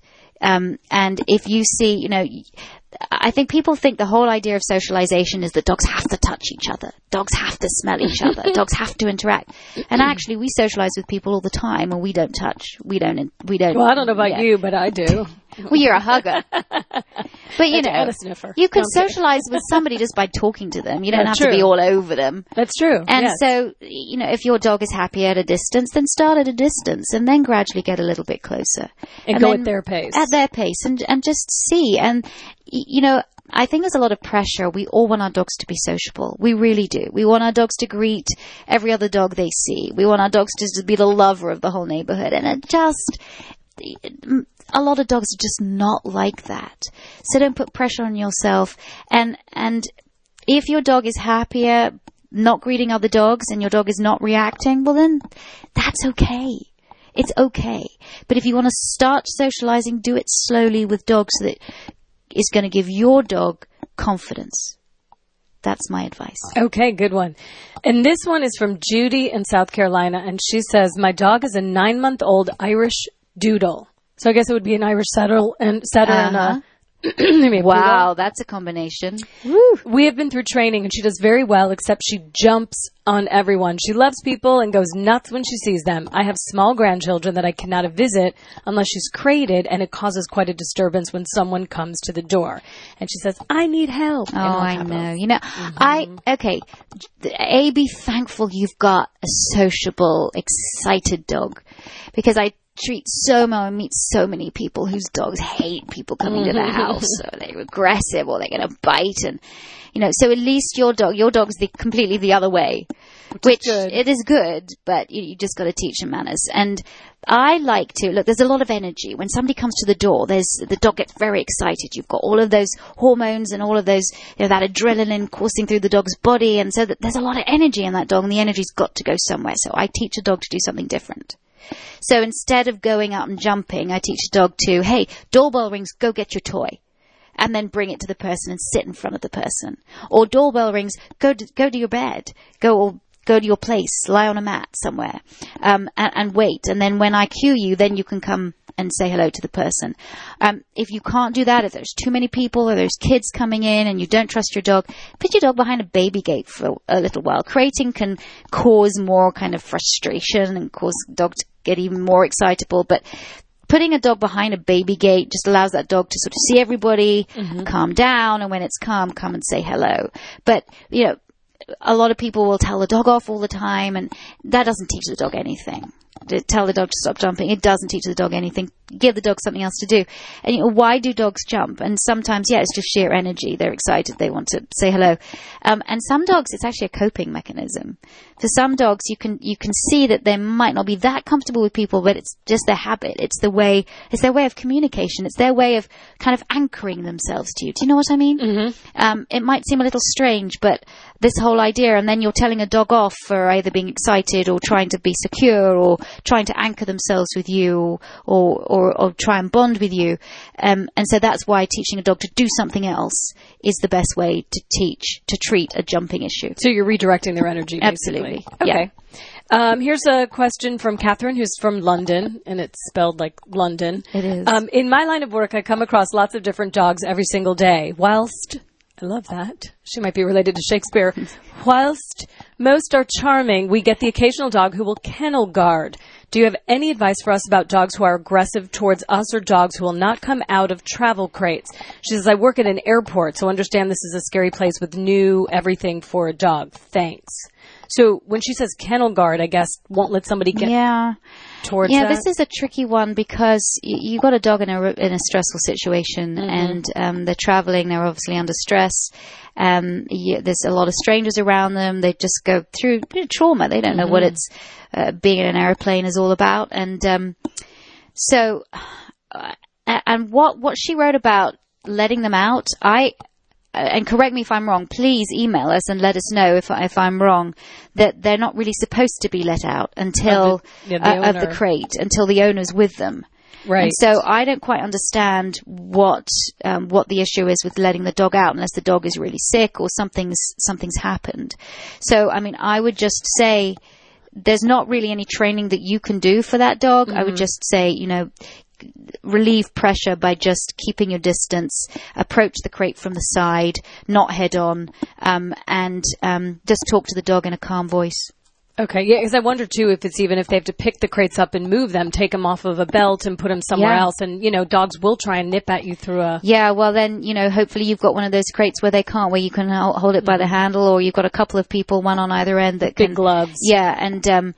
[0.40, 2.24] Um, and if you see, you know,
[3.10, 6.44] I think people think the whole idea of socialization is that dogs have to touch
[6.52, 6.92] each other.
[7.10, 8.42] Dogs have to smell each other.
[8.52, 9.52] dogs have to interact.
[9.90, 12.78] And actually, we socialize with people all the time and we don't touch.
[12.84, 13.76] We don't, we don't.
[13.76, 14.40] Well, I don't know about yeah.
[14.40, 15.26] you, but I do.
[15.58, 16.44] Well, you're a hugger.
[17.56, 18.12] But you know, and
[18.56, 21.04] you can No, socialize with somebody just by talking to them.
[21.04, 22.44] You don't That's have to be all over them.
[22.54, 23.02] That's true.
[23.08, 23.34] And yes.
[23.40, 26.52] so, you know, if your dog is happy at a distance, then start at a
[26.52, 28.90] distance and then gradually get a little bit closer.
[29.26, 30.14] And go at their pace.
[30.14, 31.98] At their pace and, and just see.
[31.98, 32.26] And,
[32.86, 34.70] you know, I think there's a lot of pressure.
[34.70, 36.36] We all want our dogs to be sociable.
[36.38, 37.08] We really do.
[37.12, 38.26] We want our dogs to greet
[38.66, 39.92] every other dog they see.
[39.94, 42.32] We want our dogs to be the lover of the whole neighborhood.
[42.32, 43.18] And it just,
[44.72, 46.82] a lot of dogs are just not like that.
[47.24, 48.76] So don't put pressure on yourself.
[49.10, 49.84] And, and
[50.46, 51.92] if your dog is happier
[52.32, 55.20] not greeting other dogs and your dog is not reacting, well then
[55.74, 56.58] that's okay.
[57.14, 57.86] It's okay.
[58.28, 61.58] But if you want to start socializing, do it slowly with dogs that
[62.34, 64.76] is going to give your dog confidence.
[65.62, 66.36] That's my advice.
[66.56, 67.34] Okay, good one.
[67.82, 71.56] And this one is from Judy in South Carolina, and she says, "My dog is
[71.56, 73.88] a nine-month-old Irish Doodle.
[74.18, 76.48] So I guess it would be an Irish setter and setter and Uh-huh.
[76.54, 76.75] a maybe a
[77.62, 79.18] Wow, that's a combination.
[79.42, 79.92] poodle.
[79.92, 81.70] We have been through training, and she does very well.
[81.70, 83.78] Except she jumps on everyone.
[83.84, 86.08] She loves people and goes nuts when she sees them.
[86.12, 88.34] I have small grandchildren that I cannot visit
[88.66, 92.60] unless she's crated, and it causes quite a disturbance when someone comes to the door.
[93.00, 94.90] And she says, "I need help." Oh, I capitals.
[94.90, 95.12] know.
[95.12, 95.76] You know, mm-hmm.
[95.78, 96.60] I okay.
[97.24, 101.62] A, be thankful you've got a sociable, excited dog,
[102.14, 106.52] because I treat so many, meet so many people whose dogs hate people coming to
[106.52, 106.76] their mm-hmm.
[106.76, 109.40] house, or they're aggressive, or they're going to bite, and
[109.92, 110.10] you know.
[110.12, 112.86] So at least your dog, your dog's the completely the other way,
[113.42, 113.92] which, good.
[113.92, 116.48] it is good, but you, you just got to teach them manners.
[116.52, 116.82] And
[117.26, 118.26] I like to look.
[118.26, 120.26] There's a lot of energy when somebody comes to the door.
[120.26, 121.94] There's the dog gets very excited.
[121.94, 124.04] You've got all of those hormones and all of those
[124.38, 127.38] you know, that adrenaline coursing through the dog's body, and so that there's a lot
[127.38, 129.54] of energy in that dog, and the energy's got to go somewhere.
[129.56, 131.36] So I teach a dog to do something different.
[132.00, 135.92] So instead of going out and jumping, I teach a dog to, hey, doorbell rings,
[135.92, 136.80] go get your toy.
[137.38, 139.76] And then bring it to the person and sit in front of the person.
[140.10, 142.32] Or doorbell rings, go to, go to your bed.
[142.60, 145.20] Go or go to your place, lie on a mat somewhere,
[145.60, 146.68] um, and, and wait.
[146.68, 149.48] And then when I cue you, then you can come and say hello to the
[149.48, 149.94] person.
[150.40, 153.62] Um, if you can't do that, if there's too many people or there's kids coming
[153.62, 154.86] in and you don't trust your dog,
[155.18, 157.42] put your dog behind a baby gate for a little while.
[157.42, 158.18] Crating can
[158.50, 163.02] cause more kind of frustration and cause dog to get even more excitable, but
[163.68, 166.60] putting a dog behind a baby gate just allows that dog to sort of see
[166.60, 167.64] everybody, mm-hmm.
[167.64, 170.10] calm down, and when it's calm, come and say hello.
[170.44, 171.16] But, you know,
[171.80, 174.12] a lot of people will tell the dog off all the time, and
[174.44, 175.92] that doesn't teach the dog anything.
[176.48, 178.70] Tell the dog to stop jumping, it doesn't teach the dog anything.
[178.96, 180.04] Give the dog something else to do.
[180.44, 181.80] And you know, why do dogs jump?
[181.80, 183.56] And sometimes, yeah, it's just sheer energy.
[183.56, 184.16] They're excited.
[184.16, 185.16] They want to say hello.
[185.62, 187.98] Um, and some dogs, it's actually a coping mechanism.
[188.40, 191.62] For some dogs, you can you can see that they might not be that comfortable
[191.62, 193.16] with people, but it's just their habit.
[193.18, 193.86] It's the way.
[194.10, 195.26] It's their way of communication.
[195.26, 197.72] It's their way of kind of anchoring themselves to you.
[197.72, 198.38] Do you know what I mean?
[198.38, 198.88] Mm-hmm.
[198.94, 200.84] Um, it might seem a little strange, but
[201.20, 204.60] this whole idea, and then you're telling a dog off for either being excited or
[204.62, 209.38] trying to be secure or trying to anchor themselves with you or or, or try
[209.38, 210.18] and bond with you.
[210.58, 214.16] Um, and so that's why teaching a dog to do something else is the best
[214.16, 216.54] way to teach to treat a jumping issue.
[216.58, 218.44] So you're redirecting their energy, basically.
[218.46, 218.46] Absolutely.
[218.64, 218.74] Yeah.
[218.74, 218.92] Okay.
[219.48, 224.02] Um, here's a question from Catherine, who's from London, and it's spelled like London.
[224.12, 224.46] It is.
[224.48, 227.54] Um, in my line of work, I come across lots of different dogs every single
[227.54, 227.92] day.
[227.96, 228.58] Whilst
[229.00, 229.72] I love that.
[229.84, 231.14] She might be related to Shakespeare.
[231.66, 232.26] Whilst
[232.58, 235.96] most are charming, we get the occasional dog who will kennel guard.
[236.30, 239.40] Do you have any advice for us about dogs who are aggressive towards us or
[239.40, 241.70] dogs who will not come out of travel crates?
[242.02, 244.96] She says, I work at an airport, so understand this is a scary place with
[244.96, 246.72] new everything for a dog.
[246.72, 247.32] Thanks.
[247.88, 251.14] So when she says kennel guard, I guess won't let somebody get yeah.
[251.66, 252.08] Towards Yeah, that.
[252.08, 255.18] this is a tricky one because y- you got a dog in a in a
[255.18, 257.88] stressful situation, and um, they're traveling.
[257.88, 259.10] They're obviously under stress.
[259.56, 262.00] Um, y there's a lot of strangers around them.
[262.00, 263.68] They just go through you trauma.
[263.68, 264.48] They don't know what it's
[264.94, 267.36] uh, being in an airplane is all about, and um,
[268.14, 268.64] so
[269.32, 269.54] uh,
[269.86, 271.54] and what what she wrote about
[271.86, 273.12] letting them out, I
[273.76, 276.96] and correct me if I'm wrong, please email us and let us know if, if
[276.98, 277.54] I'm wrong,
[277.94, 281.28] that they're not really supposed to be let out until, Of the- yeah, the uh,
[281.30, 283.24] of the crate, until the owner's with them.
[283.66, 283.84] right.
[283.84, 286.28] And so I don't quite understand what
[286.64, 289.38] um, what the issue is with letting the dog out unless the dog is really
[289.38, 291.54] sick or something's something's happened.
[292.00, 293.76] So I mean, I would just say
[294.32, 297.10] there's not really any training that you can do for that dog.
[297.10, 298.30] I would just say, you know,
[299.22, 303.76] relieve pressure by just keeping your distance, approach the crate from the side,
[304.08, 308.30] not head on, um, and um, just talk to the dog in a calm voice.
[308.78, 311.08] Okay, yeah, because I wonder too if it's even if they have to pick the
[311.08, 313.94] crates up and move them, take them off of a belt and put them somewhere
[313.94, 314.02] Yeah.
[314.02, 316.40] else, and you know, dogs will try and nip at you through a.
[316.42, 319.32] Yeah, well then, you know, hopefully you've got one of those crates where they can't,
[319.32, 322.02] where you can hold it by the handle, or you've got a couple of people,
[322.02, 323.14] one on either end that Big can.
[323.14, 323.54] gloves.
[323.62, 324.54] Yeah, and um,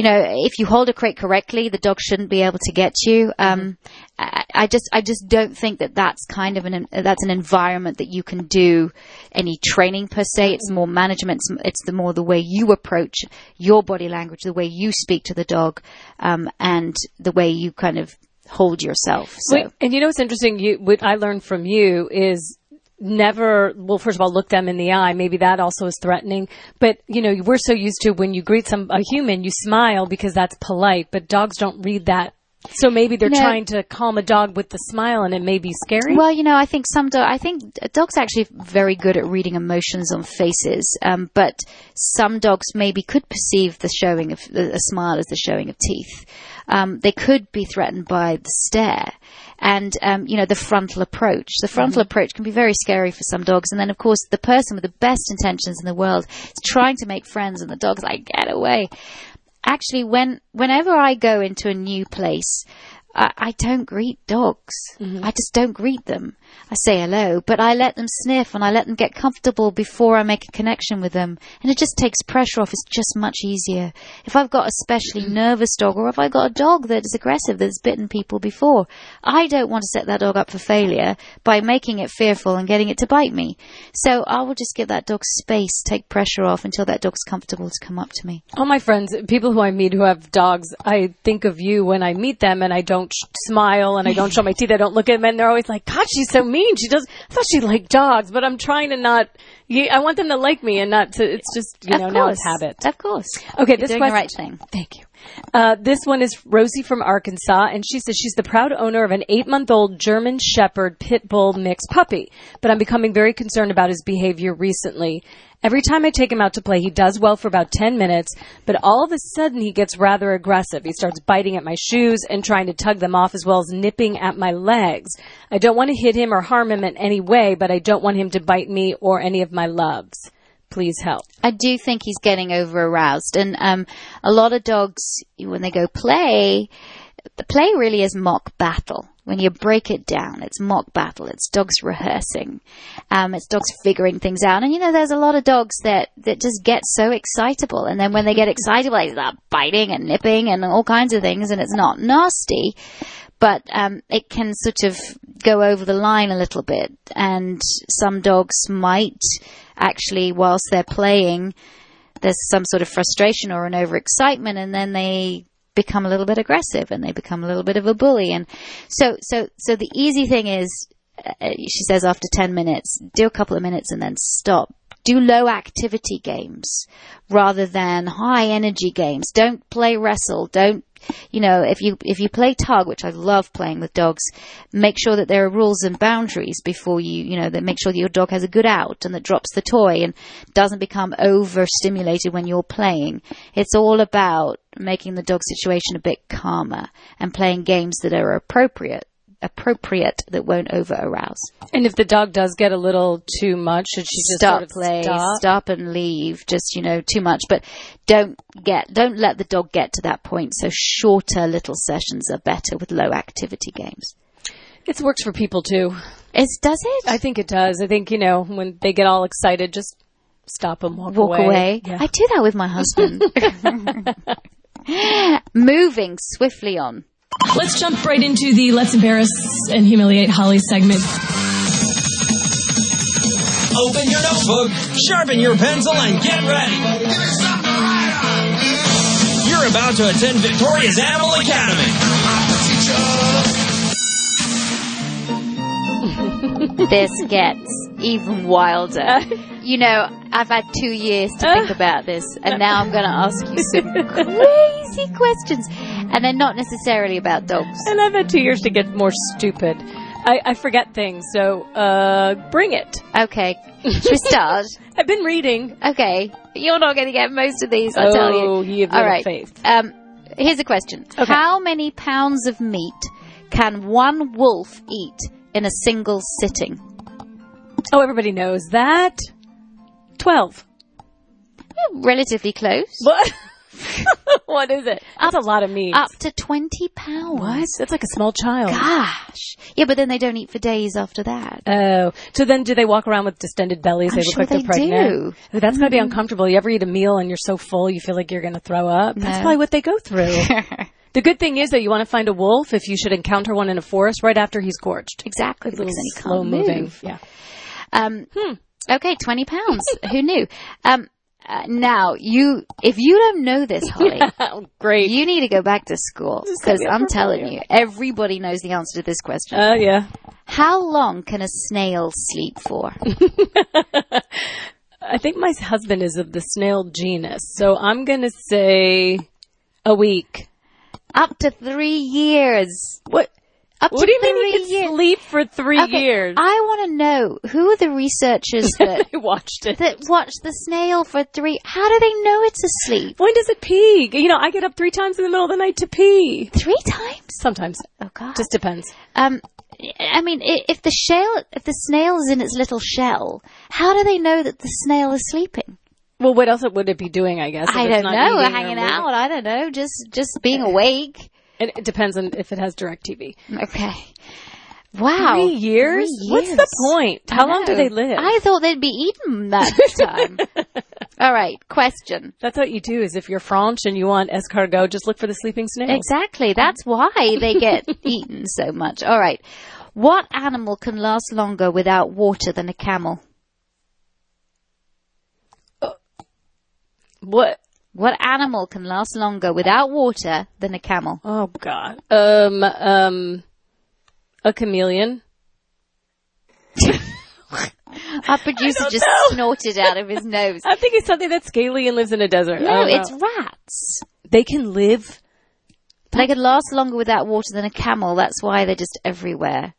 [0.00, 2.94] you know, if you hold a crate correctly, the dog shouldn't be able to get
[3.02, 3.34] you.
[3.38, 3.76] Um,
[4.18, 7.98] I, I just, I just don't think that that's kind of an that's an environment
[7.98, 8.92] that you can do
[9.30, 10.54] any training per se.
[10.54, 11.42] It's more management.
[11.42, 13.26] It's, it's the more the way you approach
[13.58, 15.82] your body language, the way you speak to the dog,
[16.18, 18.16] um, and the way you kind of
[18.48, 19.36] hold yourself.
[19.38, 19.56] So.
[19.56, 20.58] Wait, and you know what's interesting?
[20.58, 22.56] You, what I learned from you is
[23.00, 25.14] never, well, first of all, look them in the eye.
[25.14, 26.48] Maybe that also is threatening.
[26.78, 30.06] But, you know, we're so used to when you greet some, a human, you smile
[30.06, 32.34] because that's polite, but dogs don't read that.
[32.72, 33.40] So maybe they're No.
[33.40, 36.14] trying to calm a dog with the smile and it may be scary.
[36.14, 37.26] Well, you know, I think some dog.
[37.26, 37.62] I think
[37.94, 41.58] dogs actually very good at reading emotions on faces, um, but
[41.94, 46.26] some dogs maybe could perceive the showing of a smile as the showing of teeth.
[46.68, 49.12] Um, they could be threatened by the stare.
[49.58, 51.48] And um, you know the frontal approach.
[51.60, 53.72] The frontal approach can be very scary for some dogs.
[53.72, 56.96] And then, of course, the person with the best intentions in the world is trying
[56.96, 58.88] to make friends, and the dog's like, "Get away!"
[59.64, 62.64] actually when whenever I go into a new place,
[63.14, 64.74] I, I don't greet dogs.
[65.22, 66.36] I just don't greet them.
[66.70, 70.16] I say hello, but I let them sniff and I let them get comfortable before
[70.16, 71.38] I make a connection with them.
[71.62, 72.72] And it just takes pressure off.
[72.72, 73.92] It's just much easier.
[74.24, 75.34] If I've got a specially mm-hmm.
[75.34, 78.86] nervous dog or if I've got a dog that is aggressive, that's bitten people before,
[79.24, 82.68] I don't want to set that dog up for failure by making it fearful and
[82.68, 83.56] getting it to bite me.
[83.94, 87.68] So I will just give that dog space, take pressure off until that dog's comfortable
[87.68, 88.42] to come up to me.
[88.56, 92.02] All my friends, people who I meet who have dogs, I think of you when
[92.02, 94.70] I meet them and I don't sh- smile and I don't show my teeth.
[94.70, 96.76] I don't look at them and they're always like, God, she's so mean.
[96.76, 99.28] She does, I thought she liked dogs, but I'm trying to not,
[99.70, 102.14] I want them to like me and not to, it's just, you of know, course.
[102.14, 102.76] now it's habit.
[102.86, 103.28] Of course.
[103.58, 104.58] Okay, You're this doing question, the right thing.
[104.72, 105.04] Thank you.
[105.52, 109.10] Uh, this one is Rosie from Arkansas, and she says she's the proud owner of
[109.10, 112.30] an eight-month-old German Shepherd Pit Bull mixed puppy,
[112.60, 115.22] but I'm becoming very concerned about his behavior recently.
[115.62, 118.34] Every time I take him out to play, he does well for about 10 minutes,
[118.64, 120.84] but all of a sudden he gets rather aggressive.
[120.84, 123.68] He starts biting at my shoes and trying to tug them off as well as
[123.68, 125.10] nipping at my legs.
[125.50, 128.02] I don't want to hit him or harm him in any way, but I don't
[128.02, 130.30] want him to bite me or any of my loves.
[130.70, 131.22] Please help.
[131.42, 133.36] I do think he's getting over aroused.
[133.36, 133.86] And um,
[134.22, 136.68] a lot of dogs, when they go play,
[137.36, 139.08] the play really is mock battle.
[139.24, 141.26] When you break it down, it's mock battle.
[141.26, 142.60] It's dogs rehearsing.
[143.10, 144.62] Um, it's dogs figuring things out.
[144.62, 147.84] And you know, there's a lot of dogs that, that just get so excitable.
[147.84, 151.22] And then when they get excitable, they start biting and nipping and all kinds of
[151.22, 151.50] things.
[151.50, 152.74] And it's not nasty,
[153.38, 154.98] but um, it can sort of
[155.42, 156.92] go over the line a little bit.
[157.14, 159.22] And some dogs might
[159.76, 161.54] actually, whilst they're playing,
[162.20, 166.38] there's some sort of frustration or an overexcitement, and then they become a little bit
[166.38, 168.32] aggressive and they become a little bit of a bully.
[168.32, 168.46] And
[168.88, 170.88] so, so, so the easy thing is,
[171.24, 174.74] uh, she says after 10 minutes, do a couple of minutes and then stop.
[175.04, 176.86] Do low activity games
[177.30, 179.30] rather than high energy games.
[179.32, 180.46] Don't play wrestle.
[180.48, 180.84] Don't
[181.30, 184.22] you know, if you if you play tug, which I love playing with dogs,
[184.72, 187.92] make sure that there are rules and boundaries before you, you know, that make sure
[187.92, 190.14] that your dog has a good out and that drops the toy and
[190.54, 193.22] doesn't become overstimulated when you're playing.
[193.54, 198.32] It's all about making the dog situation a bit calmer and playing games that are
[198.32, 199.06] appropriate
[199.42, 201.40] appropriate that won't over arouse.
[201.72, 204.62] And if the dog does get a little too much, should she just stop sort
[204.62, 205.36] of play, stop?
[205.38, 206.44] stop and leave.
[206.46, 207.42] Just you know, too much.
[207.48, 207.64] But
[208.06, 210.54] don't get, don't let the dog get to that point.
[210.54, 214.14] So shorter little sessions are better with low activity games.
[214.86, 215.94] It works for people too.
[216.34, 217.04] Is does it?
[217.06, 217.80] I think it does.
[217.82, 219.96] I think you know when they get all excited, just
[220.46, 221.82] stop them, walk, walk away.
[221.84, 221.98] Yeah.
[222.00, 223.22] I do that with my husband.
[225.54, 227.04] Moving swiftly on.
[227.56, 229.30] Let's jump right into the let's embarrass
[229.70, 231.00] and humiliate Holly segment.
[233.76, 234.70] Open your notebook,
[235.08, 236.76] sharpen your pencil, and get ready.
[239.48, 242.20] You're about to attend Victoria's Animal Academy.
[246.90, 249.20] this gets even wilder.
[249.62, 253.10] You know, I've had two years to think about this, and now I'm going to
[253.10, 255.68] ask you some crazy questions.
[256.12, 257.78] And they're not necessarily about dogs.
[257.86, 259.76] And I've had two years to get more stupid.
[259.80, 262.96] I, I forget things, so uh, bring it.
[263.18, 264.66] Okay, should we start?
[264.98, 265.78] I've been reading.
[265.82, 268.38] Okay, you're not going to get most of these, I'll tell you.
[268.44, 269.24] Oh, ye of All right.
[269.24, 269.58] faith.
[269.64, 269.94] Um,
[270.36, 271.06] here's a question.
[271.10, 271.24] Okay.
[271.24, 272.92] How many pounds of meat
[273.50, 275.18] can one wolf eat
[275.54, 276.78] in a single sitting?
[277.92, 279.16] Oh, everybody knows that.
[280.18, 280.66] Twelve.
[281.94, 282.94] Relatively close.
[283.02, 283.32] What?
[284.46, 285.02] what is it?
[285.20, 285.94] That's a lot of meat.
[285.94, 287.40] Up to 20 pounds.
[287.40, 287.68] What?
[287.78, 288.70] That's like a small child.
[288.70, 289.56] Gosh.
[289.76, 291.62] Yeah, but then they don't eat for days after that.
[291.66, 294.12] Oh, so then do they walk around with distended bellies?
[294.12, 295.34] I'm they look sure like they're they pregnant.
[295.52, 295.58] do.
[295.60, 296.48] That's gotta be uncomfortable.
[296.48, 298.88] You ever eat a meal and you're so full you feel like you're gonna throw
[298.88, 299.16] up?
[299.16, 300.26] That's probably what they go through.
[301.12, 303.54] the good thing is that you want to find a wolf if you should encounter
[303.54, 305.22] one in a forest right after he's gorged.
[305.26, 305.70] Exactly.
[305.70, 306.82] Little Because then he slow moving.
[306.82, 307.00] move.
[307.02, 307.18] Yeah.
[307.92, 308.26] Um,
[308.90, 309.82] Okay, 20 pounds.
[310.10, 310.46] Who knew?
[310.84, 311.08] Um,
[311.50, 315.10] uh, now, you, if you don't know this, Holly, Oh, great.
[315.10, 319.00] you need to go back to school because I'm telling you, everybody knows the answer
[319.00, 319.58] to this question.
[319.58, 320.06] Oh yeah.
[320.44, 322.92] How long can a snail sleep for?
[325.02, 329.18] I think my husband is of the snail genus, so I'm gonna say
[329.84, 330.46] a week.
[331.14, 333.00] Up to three years.
[333.08, 333.30] What?
[333.82, 334.88] Up What to do you mean he could years.
[334.90, 336.34] sleep for three Okay, years?
[336.38, 339.78] I want to know who are the researchers that watched it.
[339.78, 341.58] that watch the snail for three.
[341.64, 343.18] How do they know it's asleep?
[343.18, 344.10] When does it pee?
[344.12, 346.50] You know, I get up three times in the middle of the night to pee.
[346.52, 347.22] Three times?
[347.40, 347.78] Sometimes.
[348.02, 348.36] Oh God!
[348.36, 348.92] Just depends.
[349.14, 349.40] Um,
[349.98, 354.04] I mean, if the shell, if the snail is in its little shell, how do
[354.04, 355.78] they know that the snail is sleeping?
[356.18, 357.68] Well, what else would it be doing, I guess?
[357.70, 358.38] I don't know.
[358.50, 359.14] Hanging out.
[359.14, 359.70] I don't know.
[359.70, 361.30] Just, just being awake.
[361.60, 363.34] And it depends on if it has DirecTV.
[363.64, 363.92] Okay.
[364.98, 365.34] Wow.
[365.34, 366.08] Three years?
[366.20, 367.22] Three What's the point?
[367.30, 368.18] How long do they live?
[368.18, 370.38] I thought they'd be eaten that time.
[371.20, 371.56] All right.
[371.68, 372.32] Question.
[372.40, 375.28] That's what you do is if you're French and you want escargot, just look for
[375.28, 375.94] the sleeping snail.
[375.94, 376.54] Exactly.
[376.54, 379.02] That's why they get eaten so much.
[379.04, 379.40] All right.
[379.94, 383.20] What animal can last longer without water than a camel?
[385.82, 385.90] Uh,
[387.20, 387.60] what?
[387.92, 391.20] What animal can last longer without water than a camel?
[391.24, 392.00] Oh God.
[392.10, 392.62] Um.
[392.62, 393.42] Um.
[394.44, 395.22] A chameleon.
[398.28, 399.34] Our producer just know.
[399.34, 400.60] snorted out of his nose.
[400.64, 402.60] I think it's something that's scaly and lives in a desert.
[402.60, 403.00] I No, don't know.
[403.00, 404.00] it's rats.
[404.30, 405.20] they can live.
[406.12, 408.14] But they could last longer without water than a camel.
[408.14, 409.74] That's why they're just everywhere.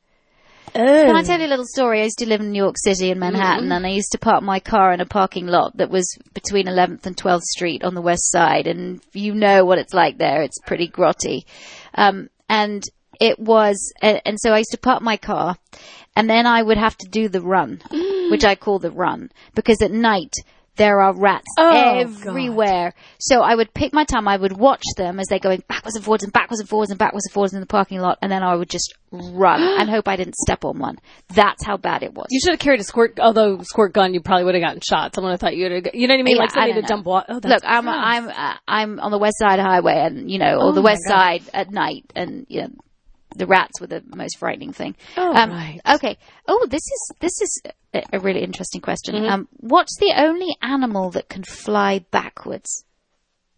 [0.73, 1.03] Oh.
[1.05, 1.99] Can I tell you a little story?
[1.99, 4.41] I used to live in New York City in Manhattan, and I used to park
[4.41, 8.01] my car in a parking lot that was between 11th and 12th Street on the
[8.01, 8.67] west side.
[8.67, 10.41] And you know what it's like there.
[10.41, 11.43] It's pretty grotty.
[11.93, 12.83] Um, and
[13.19, 15.57] it was, and, and so I used to park my car,
[16.15, 17.81] and then I would have to do the run,
[18.31, 20.33] which I call the run, because at night
[20.81, 22.93] there are rats Oh, everywhere.
[23.19, 24.27] So I would pick my time.
[24.27, 26.97] I would watch them as they're going backwards and forwards and backwards and forwards and
[26.99, 30.07] backwards and forwards in the parking lot, and then I would just run and hope
[30.07, 30.97] I didn't step on one.
[31.29, 32.27] That's how bad it was.
[32.31, 33.19] You should have carried a squirt.
[33.19, 35.13] Although squirt gun, you probably would have gotten shot.
[35.13, 35.95] Someone thought you would have.
[35.95, 36.35] You know what I mean?
[36.35, 37.25] Yeah, like somebody to dump water.
[37.29, 37.95] Oh, Look, I'm gross.
[37.97, 41.01] I'm uh, I'm on the west side highway, and you know, or Oh the west
[41.07, 41.13] gosh.
[41.13, 42.69] side at night, and you know,
[43.35, 44.95] the rats were the most frightening thing.
[45.17, 45.79] Oh, um, right.
[45.95, 46.17] Okay.
[46.47, 47.61] Oh, this is this is
[47.93, 49.15] a, really interesting question.
[49.15, 49.33] Mm-hmm.
[49.33, 52.85] Um, what's the only animal that can fly backwards?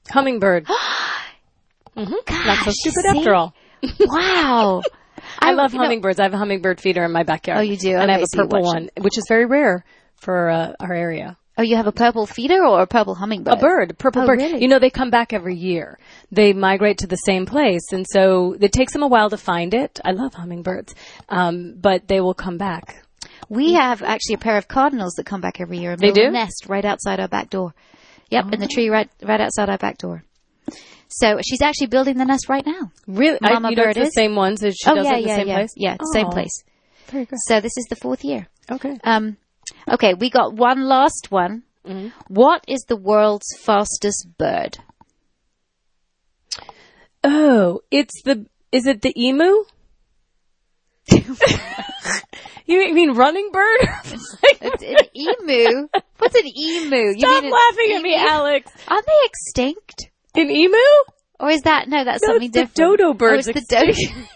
[0.09, 0.65] hummingbird.
[1.95, 3.17] Gosh, Not so stupid see?
[3.19, 3.53] after all.
[3.99, 4.81] Wow.
[5.39, 6.19] I, love you know- hummingbirds.
[6.19, 7.59] I have a hummingbird feeder in my backyard.
[7.59, 7.95] Oh, you do?
[7.95, 11.37] And I have a purple one, which is very rare for uh, our area.
[11.57, 13.53] Oh, you have a purple feeder or a purple hummingbird?
[13.53, 14.39] A bird, purple Oh, bird.
[14.39, 14.61] really?
[14.61, 15.99] You know, they come back every year.
[16.31, 19.73] They migrate to the same place, and so it takes them a while to find
[19.73, 19.99] it.
[20.03, 20.95] I love hummingbirds,
[21.29, 23.03] um, but they will come back.
[23.49, 26.31] We have actually a pair of cardinals that come back every year and They do?
[26.31, 27.75] nest right outside our back door.
[28.31, 30.23] Yep, in the tree right right outside our back door.
[31.07, 32.91] So she's actually building the nest right now.
[33.05, 34.13] Really, I, Mama you know, bird the is?
[34.15, 35.73] same ones as she oh does yeah, it in the yeah, same yeah, place.
[35.75, 36.63] yeah, same Oh, place.
[37.07, 37.37] Very good.
[37.47, 38.47] So this is the fourth year.
[38.71, 38.97] Okay.
[39.03, 39.37] Um,
[39.89, 41.63] okay, we got one last one.
[41.85, 42.09] Mm-hmm.
[42.27, 44.77] What is the world's fastest bird?
[47.23, 48.45] Oh, it's the.
[48.71, 49.65] Is it the emu?
[52.65, 53.79] you mean running bird?
[54.65, 55.87] It's an emu.
[56.17, 57.19] What's an emu?
[57.19, 58.15] Stop laughing at me.
[58.15, 58.71] Alex.
[58.87, 60.09] Aren't they extinct?
[60.35, 60.77] An emu?
[61.43, 62.03] Or is that no?
[62.05, 62.97] That's No, something it's the different.
[62.99, 63.93] dodo Oh, birds it's the dodo.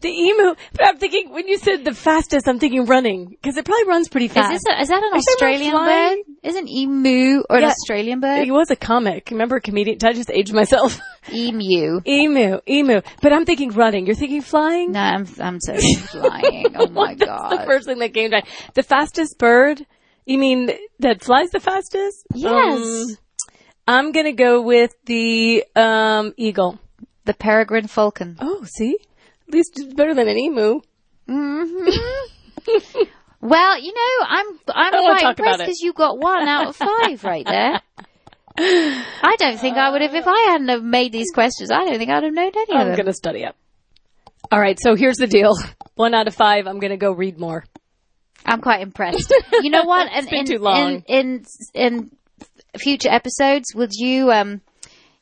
[0.00, 0.54] The emu.
[0.72, 4.08] But I'm thinking when you said the fastest, I'm thinking running because it probably runs
[4.08, 4.50] pretty Is fast.
[4.50, 6.18] this a, is that an Are you talking Australian bird?
[6.42, 8.48] Isn't emu or an Australian bird?
[8.48, 9.28] It was a comic.
[9.30, 9.98] Remember a comedian?
[9.98, 10.98] Did I just age myself?
[11.32, 12.00] Emu.
[12.04, 13.00] emu, emu.
[13.22, 14.06] But I'm thinking running.
[14.06, 14.90] You're thinking flying?
[14.90, 15.74] No, I'm I'm so
[16.10, 16.66] flying.
[16.74, 17.64] Oh my the god.
[17.64, 18.46] first thing that came to mind.
[18.74, 19.86] The fastest bird?
[20.26, 22.26] You mean that flies the fastest?
[22.34, 22.82] Yes.
[22.82, 23.16] Um,
[23.86, 26.78] I'm gonna go with the um, eagle.
[27.24, 28.36] The peregrine falcon.
[28.40, 28.96] Oh, see,
[29.48, 30.80] at least it's better than an emu.
[33.42, 37.44] Well, you know, I'm I'm quite impressed because you got one out of five right
[37.44, 37.80] there.
[38.56, 41.72] I don't think I would have if I hadn't have made these questions.
[41.72, 42.90] I don't think I'd have known any of them.
[42.92, 43.56] I'm gonna study up.
[44.52, 45.56] All right, so here's the deal.
[45.96, 46.68] One out of five.
[46.68, 47.64] I'm gonna go read more.
[48.46, 49.34] I'm quite impressed.
[49.60, 50.08] You know what?
[50.12, 50.78] And been in, too long.
[50.78, 52.10] In, in in
[52.78, 54.60] future episodes, would you um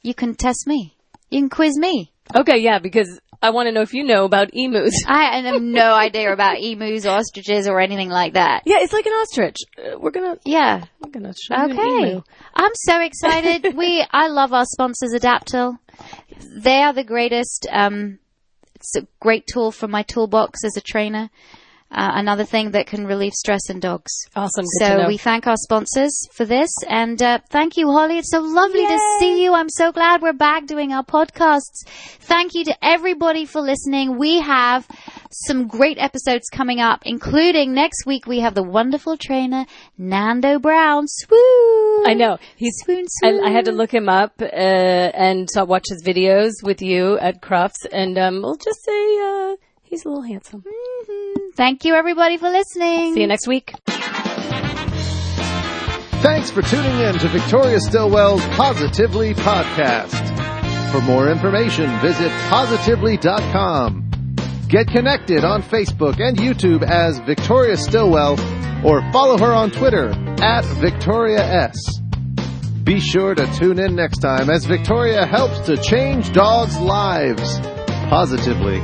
[0.02, 0.96] you can test me.
[1.30, 2.12] You can quiz me.
[2.34, 4.94] Okay, yeah, because I want to know if you know about emus.
[5.06, 8.62] I have no idea about emus, ostriches, or anything like that.
[8.66, 9.56] yeah, it's like an ostrich.
[9.78, 10.84] Uh, we're gonna, Yeah.
[11.00, 12.22] we're gonna show you an Okay.
[12.54, 13.74] I'm so excited.
[13.76, 15.78] we I love our sponsors Adaptil.
[16.56, 17.66] They are the greatest.
[17.70, 18.18] Um,
[18.74, 21.30] it's a great tool for my toolbox as a trainer.
[21.92, 24.12] Uh, another thing that can relieve stress in dogs.
[24.36, 24.64] Awesome.
[24.78, 28.18] Good So we thank our sponsors for this, and uh, thank you, Holly.
[28.18, 29.54] It's so lovely to see you.
[29.54, 31.84] I'm so glad we're back doing our podcasts.
[31.86, 34.18] Thank you to everybody for listening.
[34.18, 34.86] We have
[35.32, 38.24] some great episodes coming up, including next week.
[38.24, 39.66] We have the wonderful trainer
[39.98, 41.08] Nando Brown.
[41.08, 42.06] Swoon.
[42.06, 42.76] I know he's.
[42.84, 43.44] Swoon, I, swoon.
[43.44, 47.84] I had to look him up uh, and watch his videos with you at Crufts,
[47.90, 49.56] and um, we'll just say uh,
[49.90, 50.62] he's a little handsome.
[50.62, 51.50] Mm-hmm.
[51.54, 53.14] Thank you, everybody, for listening.
[53.14, 53.74] See you next week.
[56.22, 60.92] Thanks for tuning in to Victoria Stilwell's Positively Podcast.
[60.92, 64.06] For more information, visit positively.com.
[64.68, 68.38] Get connected on Facebook and YouTube as Victoria Stilwell
[68.84, 70.10] or follow her on Twitter
[70.42, 72.00] at Victoria S.
[72.84, 77.58] Be sure to tune in next time as Victoria helps to change dogs' lives
[78.08, 78.80] positively.